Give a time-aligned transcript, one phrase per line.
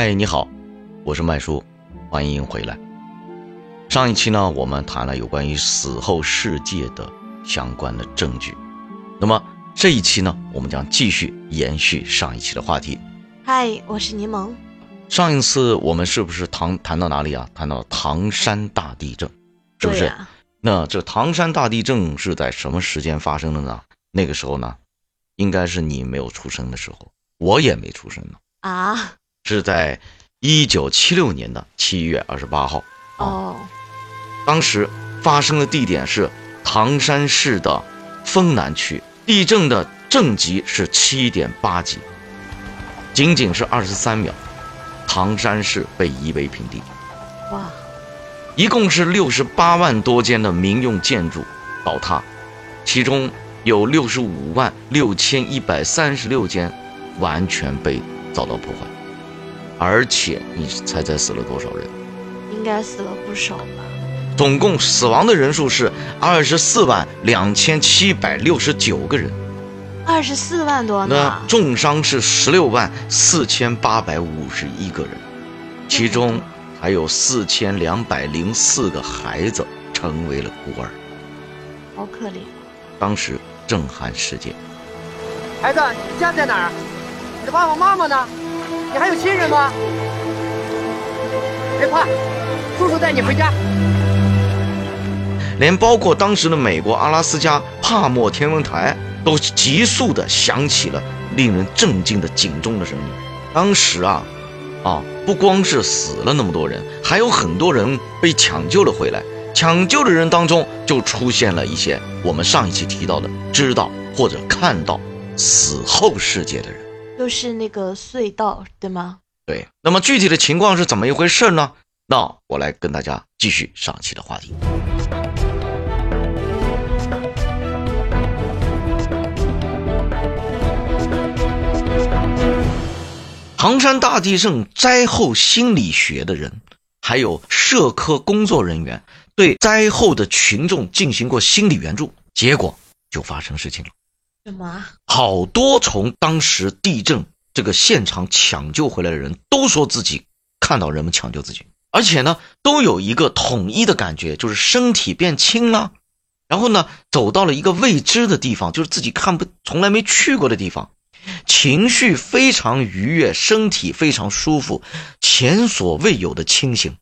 [0.00, 0.46] 嗨，你好，
[1.02, 1.60] 我是麦叔，
[2.08, 2.78] 欢迎回来。
[3.88, 7.10] 上一期呢，我们谈了有关于死后世界的
[7.44, 8.56] 相关的证据。
[9.20, 9.42] 那么
[9.74, 12.96] 这一期呢，我们将继续延续上一期的话题。
[13.44, 14.54] 嗨，我是柠檬。
[15.08, 17.50] 上一次我们是不是谈谈到哪里啊？
[17.52, 19.28] 谈到唐山大地震，
[19.80, 20.04] 是不是？
[20.04, 20.30] 啊、
[20.60, 23.80] 那这唐山大地震是在什么时间发生的呢？
[24.12, 24.76] 那个时候呢，
[25.34, 28.38] 应该是你没有出生的时候，我也没出生呢。
[28.60, 29.14] 啊，
[29.48, 29.98] 是在
[30.40, 32.84] 一九七六年的七月二十八号。
[33.16, 33.56] 哦，
[34.46, 34.86] 当时
[35.22, 36.28] 发生的地点是
[36.62, 37.82] 唐山市的
[38.26, 41.96] 丰南区，地震的震级是七点八级，
[43.14, 44.34] 仅仅是二十三秒，
[45.06, 46.82] 唐山市被夷为平地。
[47.50, 47.70] 哇，
[48.54, 51.42] 一共是六十八万多间的民用建筑
[51.82, 52.22] 倒塌，
[52.84, 53.30] 其中
[53.64, 56.70] 有六十五万六千一百三十六间
[57.18, 58.02] 完全被
[58.34, 58.86] 遭到破坏，
[59.78, 61.86] 而且你猜猜死了多少人？
[62.52, 63.84] 应该死了不少吧？
[64.36, 65.90] 总共死亡的人数是
[66.20, 69.30] 二十四万两千七百六十九个人，
[70.06, 71.42] 二十四万多那呢。
[71.48, 75.12] 重伤是十六万四千八百五十一个人，
[75.88, 76.40] 其中
[76.80, 80.88] 还有四千两百零四个孩子成为了孤儿。
[81.96, 82.38] 好可怜。
[82.98, 84.54] 当时震撼世界。
[85.60, 85.80] 孩子，
[86.12, 86.72] 你家在哪儿？
[87.40, 88.28] 你的爸爸妈妈呢？
[88.92, 89.70] 你还有亲人吗？
[91.78, 92.06] 别怕，
[92.78, 93.52] 叔叔带你回家。
[95.58, 101.02] 连包括当时的美国阿拉斯加帕默天文台都急速的响起了
[101.36, 103.04] 令人震惊的警钟的声音。
[103.52, 104.22] 当时啊，
[104.84, 109.22] 啊，不光是死了那么多人，还有很多人被抢救了回来。
[109.54, 115.00] 抢救的人当中，就出现了一些我们上一期提到的知道或者看到
[115.36, 116.87] 死后世界的人。
[117.18, 119.18] 就是那个隧道，对吗？
[119.44, 121.72] 对，那么具体的情况是怎么一回事呢？
[122.06, 124.54] 那我来跟大家继续上期的话题。
[133.56, 136.60] 唐山大地震灾后心理学的人，
[137.02, 139.02] 还有社科工作人员
[139.34, 142.78] 对灾后的群众进行过心理援助，结果
[143.10, 143.90] 就发生事情了。
[144.48, 144.82] 什么？
[145.04, 150.24] 好多从当时地震这个现场抢救回来的人都说自己
[150.58, 155.92] 看到人们抢救自己，而且呢，都有一个统一的感觉，就是身体变轻了，
[156.48, 160.92] 然后呢，走到了一个未知的地方，就是自己看不从来没去过的地方，
[161.44, 164.80] 情绪非常愉悦，身体非常舒服，
[165.20, 166.96] 前所未有的清醒，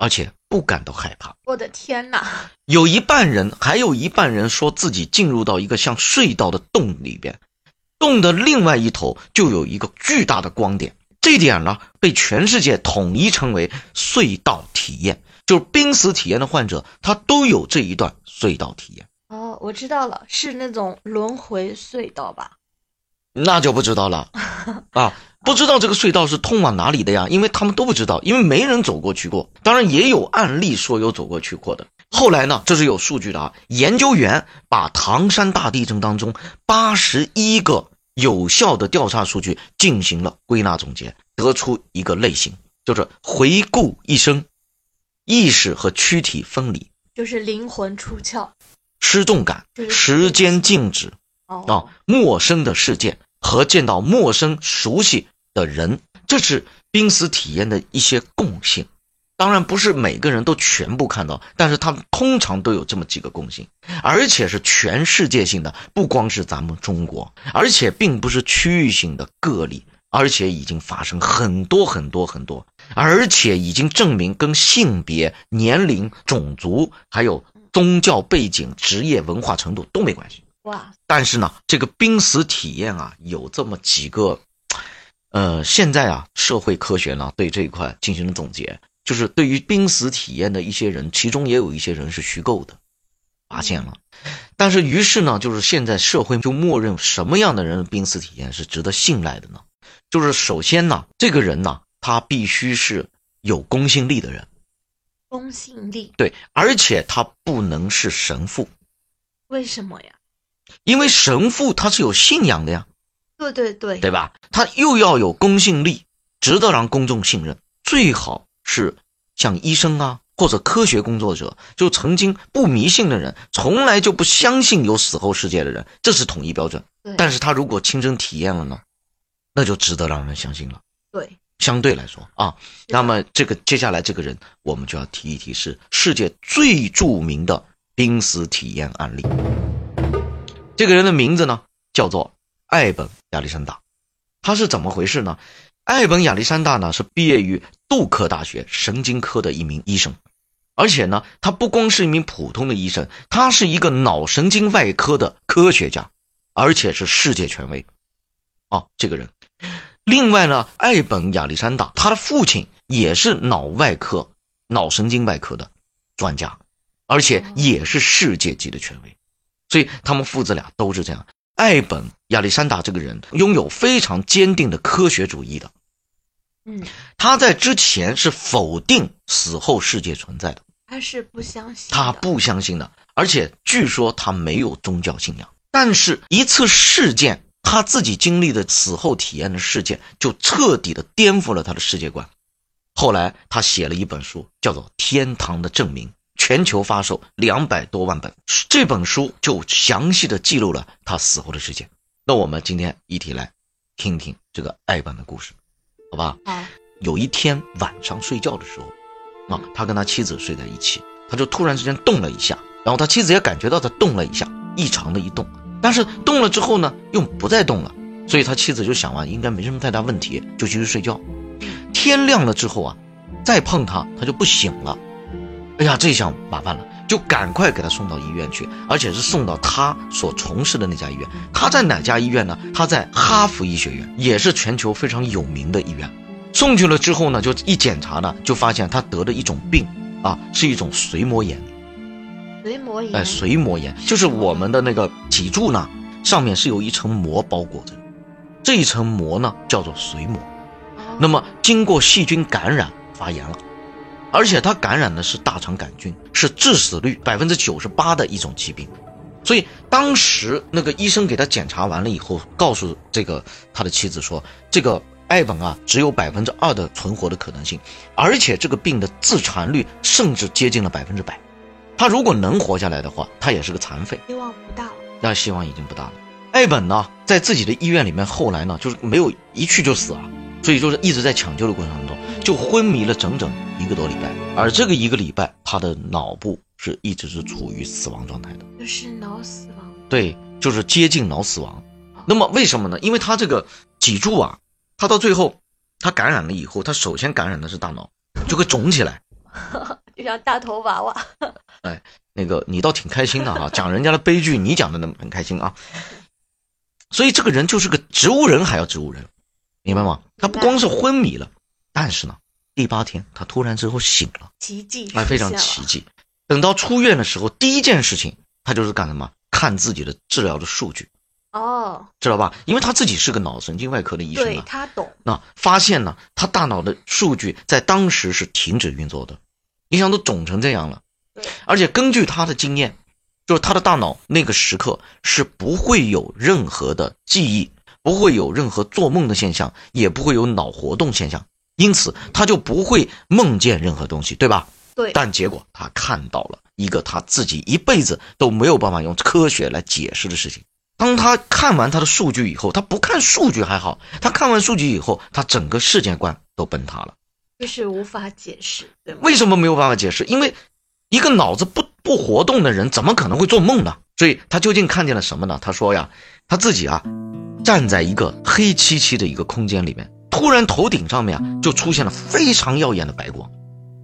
[0.00, 1.36] 而且不感到害怕。
[1.44, 2.50] 我的天哪！
[2.64, 7.38] 有一半人，还有一半人说自己进入到一个像隧道的洞里边，
[7.98, 22.52] 洞的另外一头就有一个巨大的光点，这点呢被全世界统一称为隧道体验，就是濒死体验的患者，他都有这一段隧道体验，哦，我知道了，是那种轮回隧道吧？
[23.34, 24.30] 那就不知道了
[24.92, 27.26] 啊，不知道这个隧道是通往哪里的呀？
[27.28, 31.86] 因为他们都不知道，因为没人走过去过，当然也有案例说有走过去过的。
[32.10, 33.52] 后来呢，这是有数据的啊。
[33.68, 36.34] 研究员把唐山大地震当中
[36.66, 42.52] 八十一个有效的调查数据进行了归纳总结，得出一个类型，
[42.84, 44.44] 就是回顾一生，
[45.24, 48.48] 意识和躯体分离，就是灵魂出窍。
[48.98, 51.12] 失重感就，是时间静止
[51.46, 58.86] 哦，啊，陌生的事件和见到陌生熟悉的人，这是濒死体验的一些共性。
[59.36, 63.68] 当然不是每个人都全部看到，但是他们通常都有这么几个共性，
[64.02, 77.42] 而且是全世界性的，不光是咱们中国，而且并不是区域性的个例，而且已经发生很多很多很多，而且已经证明跟性别、年龄、种族还有
[77.72, 80.42] 宗教背景、职业文化程度都没关系。
[80.62, 84.40] 哇，但是呢，这个濒死体验啊，有这么几个，
[85.30, 92.78] 呃，现在啊，社会科学呢对这一块进行了总结，就是对于濒死体验的一些人，其中也有一些人是虚构的，
[93.48, 93.96] 发现了。
[94.56, 99.62] 但是于是呢，就是现在社会就默认什么样的人的濒死体验是值得信赖的呢？
[100.10, 103.08] 就是首先呢，这个人呢，他必须是
[103.40, 104.46] 有公信力的人，
[105.26, 108.68] 公信力对，而且他不能是神父，
[109.46, 110.12] 为什么呀？
[110.84, 112.86] 因为神父他是有信仰的呀。
[113.36, 114.32] 对对对，对吧？
[114.50, 116.04] 他又要有公信力，
[116.40, 118.96] 值得让公众信任，最好是
[119.34, 126.84] 像医生啊或者科学工作者，就曾经不迷信的人，从来就不相信有死后世界的人，这是统一标准。
[127.16, 128.80] 但是他如果亲身体验了呢，
[129.54, 130.80] 那就值得让人相信了。
[131.10, 132.54] 对，相对来说啊，
[132.88, 137.64] 那么这个接下来这个人，我们就要提一提，是世界最著名的
[137.94, 139.24] 濒死体验案例。
[140.80, 142.32] 这个人的名字呢，叫做
[142.64, 143.80] 艾本亚历山大。
[144.40, 145.38] 他是怎么回事呢？
[145.84, 150.14] 艾本亚历山大呢，是毕业于杜克大学神经科的一名医生，
[150.74, 156.10] 而且呢，他不光是一名普通的医生，他是一个脑神经外科的科学家，
[156.54, 157.84] 而且是世界权威。
[158.70, 159.28] 啊，这个人。
[160.04, 164.30] 另外呢，艾本亚历山大他的父亲也是脑外科、
[164.66, 165.70] 脑神经外科的
[166.16, 166.58] 专家，
[167.06, 169.14] 而且也是世界级的权威，
[169.70, 171.26] 所以他们父子俩都是这样。
[171.54, 175.70] 艾本亚历山大这个人拥有非常坚定的科学主义的，
[176.66, 176.86] 嗯，
[177.16, 187.44] 他在之前是否定死后世界存在的，他是不相信，他不相信的，而且据说他没有宗教信仰，但是一次事件。
[187.62, 192.28] 他自己经历的死后体验的事件，就彻底的颠覆了他的世界观。
[192.94, 196.08] 后来他写了一本书，叫做《天堂的证明》，
[196.40, 198.32] 全球发售两百多万本。
[198.70, 201.90] 这本书就详细的记录了他死后的事件。
[202.24, 203.52] 那我们今天一起来
[203.94, 205.52] 听听这个爱本的故事，
[206.10, 206.38] 好吧？
[206.46, 206.64] 好。
[207.00, 215.46] 有一天晚上睡觉的时候，啊，他跟他妻子睡在一起，他就突然之间动了一下，然后他妻子也感觉到他动了一下，异常的一动。
[215.82, 217.94] 但是动了之后呢，又不再动了，
[218.26, 221.20] 所以他妻子就想完，应该没什么太大问题，就继续睡觉。
[221.92, 222.96] 天亮了之后啊，
[223.44, 224.96] 再碰他，他就不醒了。
[225.80, 231.26] 哎呀，这下麻烦了，就赶快给他送到医院去，而且是送到他所从事的那家医院。
[231.54, 232.58] 他在哪家医院呢？
[232.74, 236.10] 他在哈佛医学院，也是全球非常有名的医院。
[236.52, 239.86] 送去了之后呢，就一检查呢，就发现他得了一种病
[240.22, 241.58] 啊，是一种髓膜炎。
[242.62, 245.88] 髓膜炎，哎，髓膜炎就是我们的那个脊柱呢，
[246.22, 247.94] 上面是有一层膜包裹着，
[248.62, 250.38] 这一层膜呢叫做髓膜。
[251.18, 253.56] 那么经过细菌感染发炎了，
[254.32, 258.88] 而且它感染的是大肠杆菌，是致死率百分之九十八的一种疾病。
[259.42, 263.42] 所以当时那个医生给他检查完了以后，告诉这个
[263.72, 267.80] 他的妻子说，这个艾本啊只有百分之二的存活的可能性，
[268.14, 271.40] 而且这个病的自残率甚至接近了百分之百。
[271.96, 274.92] 他如果能活下来的话，他也是个残废，希望不大了。
[275.20, 276.12] 那希望已经不大了。
[276.52, 280.20] 艾本呢，在自己的医院里面，后来呢，就是没有一去就死啊，
[280.62, 283.50] 所以就是一直在抢救的过程当中，就昏迷了整整
[283.80, 284.30] 一个多礼拜。
[284.56, 289.92] 而这个一个礼拜，他的脑部是一直是处于死亡状态的，就是脑死亡。
[290.08, 291.82] 对，就是接近脑死亡。
[292.26, 292.98] 那么为什么呢？
[293.00, 293.66] 因为他这个
[293.98, 294.58] 脊柱啊，
[294.96, 295.60] 他到最后
[295.98, 298.10] 他感染了以后，他首先感染的是大脑，
[298.46, 299.22] 就会肿起来。
[300.14, 301.26] 就像大头娃娃，
[301.82, 302.02] 哎，
[302.34, 305.74] 那个你倒挺开心的哈，讲人家的悲剧，你讲的那么很开心啊。
[307.10, 309.24] 所以这个人就是个植物人，还要植物人，
[309.82, 310.20] 明白吗？
[310.36, 311.50] 他不光是昏迷了，
[311.92, 312.36] 但是呢，
[312.74, 316.04] 第八天他突然之后醒了，奇迹，哎，非常奇迹。
[316.46, 319.30] 等到出院的时候，第一件事情他就是干什么？
[319.50, 321.08] 看自己的治疗的数据。
[321.52, 322.54] 哦，知道吧？
[322.64, 325.12] 因为他自己是个脑神经外科的医生对他懂。
[325.24, 329.38] 那发现呢，他大脑的数据在当时是停止运作的。
[329.88, 331.02] 你想都肿成这样了，
[331.66, 332.96] 而且根据他的经验，
[333.46, 341.44] 就是他的大脑那个时刻是不会有任何的记忆，不会有任何做梦的现象，也不会有脑活动现象，
[341.80, 344.68] 因此他就不会梦见任何东西，对吧？
[344.94, 345.12] 对。
[345.14, 350.62] 但结果他看到了一个他自己一辈子都没有办法用科学来解释的事情。
[350.98, 357.14] 当他看完他的数据以后，他不看数据还好，他看完数据以后，他整个世界观都崩塌了。
[357.58, 359.20] 就是无法解释，对吗？
[359.22, 360.24] 为什么没有办法解释？
[360.24, 360.54] 因为
[361.08, 363.96] 一个脑子不不活动的人，怎么可能会做梦呢？
[364.18, 365.58] 所以他究竟看见了什么呢？
[365.62, 366.10] 他说呀，
[366.46, 367.02] 他自己啊，
[367.64, 373.50] 站在一个黑漆漆的一个空间里面，突然头顶上面啊就出现了非常耀眼的白光，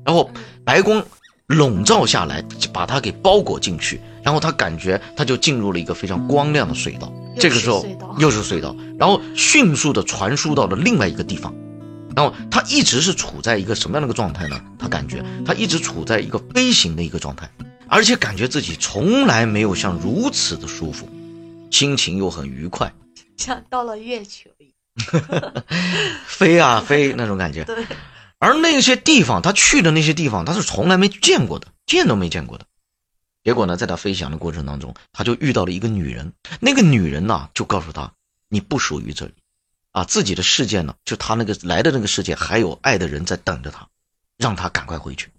[0.04, 0.30] 然后
[0.64, 1.04] 白光
[1.46, 7.12] 笼罩下来，把它给包裹进去，然后他感觉他就进入了一个非常光亮的隧道。
[7.38, 7.86] 这个时候
[8.18, 11.54] 又是隧道，然后迅速的传输到了另外一个地方。
[12.16, 14.58] 然后他一直是处在一个什么样的一个状态呢？
[14.78, 17.46] 他感觉他一直处在一个飞行的一个状态，
[17.88, 21.06] 而且感觉自己从来没有像如此的舒服，
[21.70, 22.90] 心情又很愉快，
[23.36, 24.72] 像到了月球一样，
[26.26, 27.64] 飞啊飞那种感觉。
[27.64, 27.84] 对。
[28.38, 32.66] 而那些地方，他去的那些地方，他是从来没见过的，见都没见过的。
[33.42, 38.12] 结果呢，在他飞翔的过程当中，他就遇到了一个女人，那个女人呢，就告诉他
[38.50, 39.32] ：“你不属于这里。”
[39.92, 43.88] 啊，自己的世界呢，就他那个来的那个世界，还有爱的人在等着他，
[44.36, 45.30] 让他赶快回去。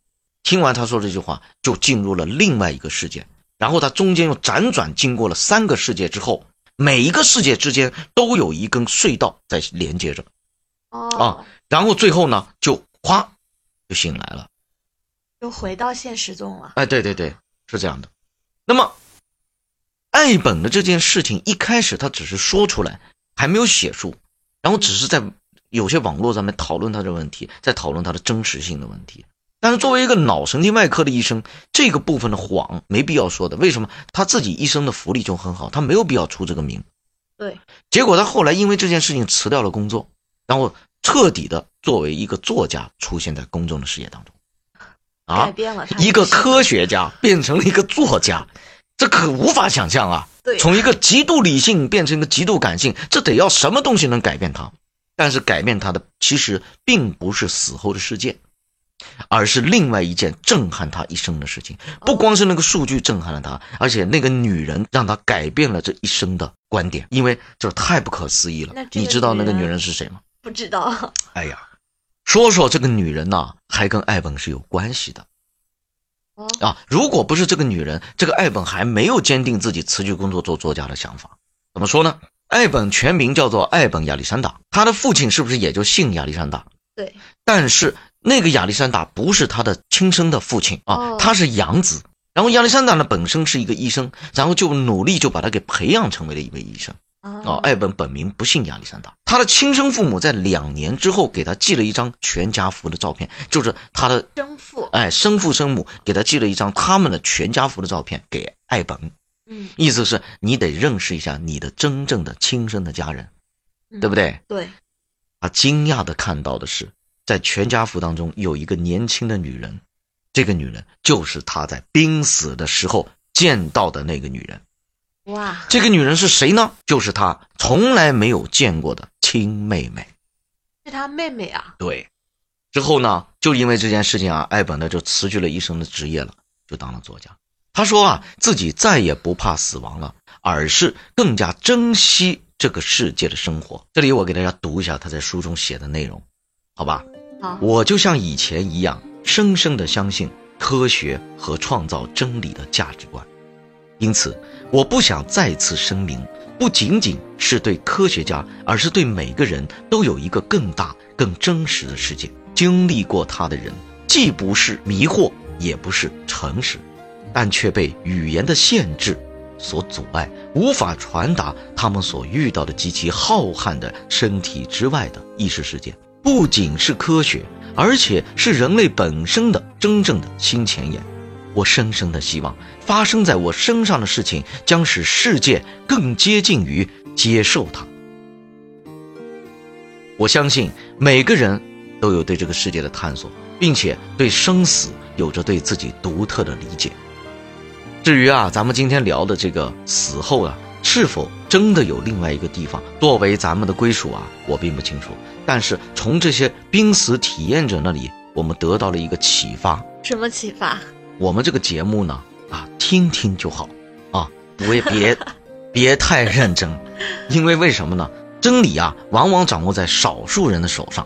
[0.41, 3.27] 听完他说这句话，就进入了另外一个世界。
[3.59, 6.45] 然后他中间又辗转经过了三个世界之后，
[6.77, 10.23] 每一个世界之间都有一根隧道在连接着。
[10.91, 13.33] 哦啊，然后最后呢就哗
[13.89, 14.49] 就醒来了。
[15.41, 16.71] 又回到现实中了。
[16.75, 17.35] 哎，对对对，
[17.67, 18.09] 是这样的。
[18.65, 18.95] 那么，
[20.11, 22.99] 爱本的这件事情一开始他只是说出来，
[23.35, 24.15] 还没有写书，
[24.61, 25.21] 然后只是在
[25.69, 29.25] 有些网络上面讨论他的问题，在讨论他的真实性的问题。
[29.59, 33.57] 但是作为一个脑神经外科的医生，这个部分的谎没必要说的。
[33.57, 33.89] 为什么？
[34.13, 36.83] 他自己一生的福利就很好，他没有必要出这个名。
[37.37, 37.59] 对，
[37.89, 40.09] 结果他后来因为这件事情辞掉了工作，
[40.45, 44.33] 然后彻底的作为一个作家出现在公众的视野当中。
[45.25, 48.47] 改啊，变了他一个科学家变成了一个作家，
[48.95, 50.27] 这可无法想象啊！
[50.41, 54.71] 对从一个极度理性变成一个极度感性，这得要什么东西能改变他？
[55.17, 58.37] 但是改变他的其实并不是死后的事件，
[59.29, 61.77] 而是另外一件震撼他一生的事情。
[62.01, 70.19] 不光是那个数据震撼了他，而且那个女人让他改变了这一生的观点，因为这太不可思议了你知道那个女人是谁吗？
[70.41, 71.13] 不知道。
[71.33, 71.59] 哎呀，
[72.25, 75.25] 说说这个女人呐、还跟艾本是有关系的。
[76.35, 81.37] 哦，啊，如果不是这个女人，这个艾本还没有坚定自己辞去工作做作家的想法。
[81.73, 82.19] 怎么说呢？
[82.47, 86.65] 艾本全名叫做艾本亚历山大，他的父亲是不是也就姓亚历山大？
[86.95, 87.13] 对，
[87.43, 92.01] 但是那个亚历山大不是他的亲生的父亲啊哦，他是养子。
[92.33, 96.93] 然后亚历山大呢本身是一个医生，然后就努力就把他给培养成为了一位医生。
[97.21, 104.87] 啊，哦，艾本本名不姓亚历山大，他的亲生父母在两年之后给他寄了一张全家福的照片，就是他的生父。
[104.91, 109.11] 哎生父生母给他寄了一张他们的全家福的照片给艾本，
[109.49, 113.29] 嗯，意思是你得认识一下你的真正的亲生的家人，
[113.89, 114.15] 嗯对不？
[114.15, 114.39] 对？
[114.47, 114.69] 对，
[115.39, 116.91] 他惊讶的看到的是，
[117.27, 119.81] 在全家福当中有一个年轻的女人，
[120.31, 124.61] 这个女人就是他在濒死的时候见到的那个女人。
[125.25, 126.73] 哇，这个女人是谁呢？
[126.85, 130.07] 就是他从来没有见过的亲妹妹。
[130.85, 131.75] 是他妹妹啊。
[131.77, 132.07] 对，
[132.71, 136.33] 之后呢，就因为这件事情啊，艾本呢就辞去了医生的职业了，
[136.65, 137.35] 就当了作家。
[137.73, 143.85] 他说啊，自己再也不怕死亡了，而是更加珍惜这个世界的生活。
[143.91, 146.23] 这里我给大家读一下他在书中写的内容，
[146.73, 147.03] 好吧？
[147.59, 153.25] 我就像以前一样，深深的相信科学和创造真理的价值观。
[153.99, 154.39] 因此，
[154.71, 156.23] 我不想再次声明，
[156.59, 162.29] 不仅仅是对科学家，而是对每个人都有一个更大、更真实的世界。
[162.53, 163.71] 经历过它的人，
[164.07, 166.77] 既不是迷惑，也不是诚实，
[167.33, 169.17] 但却被语言的限制
[169.57, 175.95] 所阻碍，无法传达他们所遇到的极其浩瀚的身体之外的意识世界。
[176.21, 177.43] 不仅是科学，
[177.75, 181.01] 而且是人类本身的真正的新前沿。
[181.53, 187.85] 我深深的希望，发生在我身上的事情将使世界更接近于接受它。
[190.17, 190.69] 我相信
[190.99, 191.59] 每个人
[191.99, 196.91] 都有对这个世界的探索，并且对生死有着对自己独特的理解。
[198.03, 200.57] 至于啊，咱们今天聊的这个死后啊，
[200.89, 205.11] 是否真的有另外一个地方作为咱们的归属啊，我并不清楚。
[205.45, 209.83] 但是从这些濒死体验者那里，我们得到了一个启发。
[210.01, 210.79] 什么启发？
[211.17, 212.17] 我们这个节目呢，
[212.49, 213.67] 啊，听听就好，
[214.11, 214.29] 啊，
[214.65, 215.15] 我也别
[215.73, 216.69] 别太认真，
[217.29, 218.09] 因为为什么呢？
[218.39, 221.05] 真理啊，往往掌握在少数人的手上，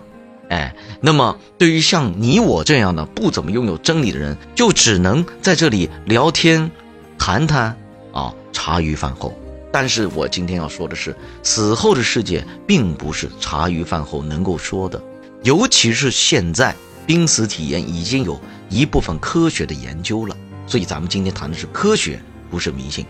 [0.49, 6.69] 哎，那么对于像你我这样的不怎么拥有真理的人，就只能在这里聊天、
[7.17, 7.75] 谈谈
[8.13, 9.33] 啊，茶余饭后。
[9.71, 15.01] 但是我今天要说的是，死后的世界并不是茶余饭后能够说的，
[15.43, 16.75] 尤其是现在
[17.05, 20.35] 濒死体验已经有一部分科学的研究了，
[20.67, 23.05] 所以咱们今天谈的是科学，不是迷信。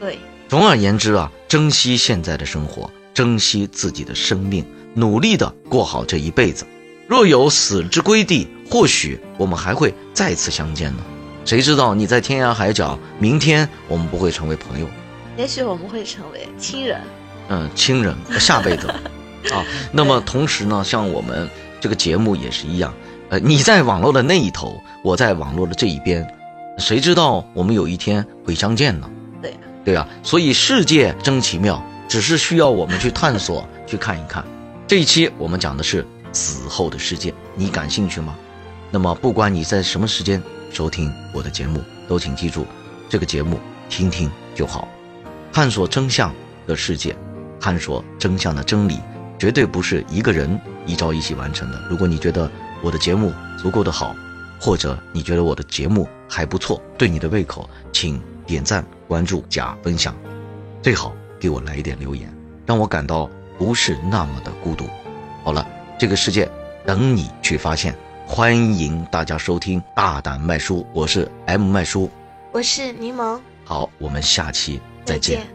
[0.00, 0.18] 对，
[0.48, 6.64] 总而言之啊，珍惜现在的生活，珍惜自己的生命，努力的过好这一辈子。
[7.06, 11.02] 若有死之归地，或许我们还会再次相见呢。
[11.44, 14.88] 谁知道你在天涯海角，明天我们不会成为朋友，
[15.36, 17.00] 也许我们会成为亲人。
[17.48, 18.88] 嗯，亲人，下辈子
[19.52, 19.64] 啊。
[19.92, 21.48] 那么同时呢，像我们
[21.80, 22.94] 这个节目也是一样，
[23.28, 26.26] 呃，你在网络的那一头，我在网络的这一边，
[26.78, 29.10] 谁知道我们有一天会相见呢？
[29.42, 34.44] 对呀，对啊，所以世界真奇妙，只是需要我们去探索，去看一看。
[34.86, 38.34] 这一期我们讲的是死后的世界，你感兴趣吗？
[38.90, 42.66] 那么不管你在什么时间收听我的节目，都请记住，
[43.08, 43.58] 这个节目
[43.90, 44.88] 听听就好。
[45.54, 46.34] 探索真相
[46.66, 47.14] 的世界，
[47.60, 48.98] 探索真相的真理，
[49.38, 51.80] 绝对不是一个人一朝一夕完成的。
[51.88, 52.50] 如果你觉得
[52.82, 54.16] 我的节目足够的好，
[54.60, 60.12] 或者你觉得我的节目还不错，对你的胃口，请点赞、关注、加分享，
[60.82, 62.28] 最好给我来一点留言，
[62.66, 64.88] 让我感到不是那么的孤独。
[65.44, 65.64] 好了，
[65.96, 66.50] 这个世界
[66.84, 67.96] 等你去发现。
[68.26, 72.10] 欢迎大家收听《大胆卖书》，我是 M 卖书，
[72.50, 75.53] 我是柠檬，好，我们下期再见。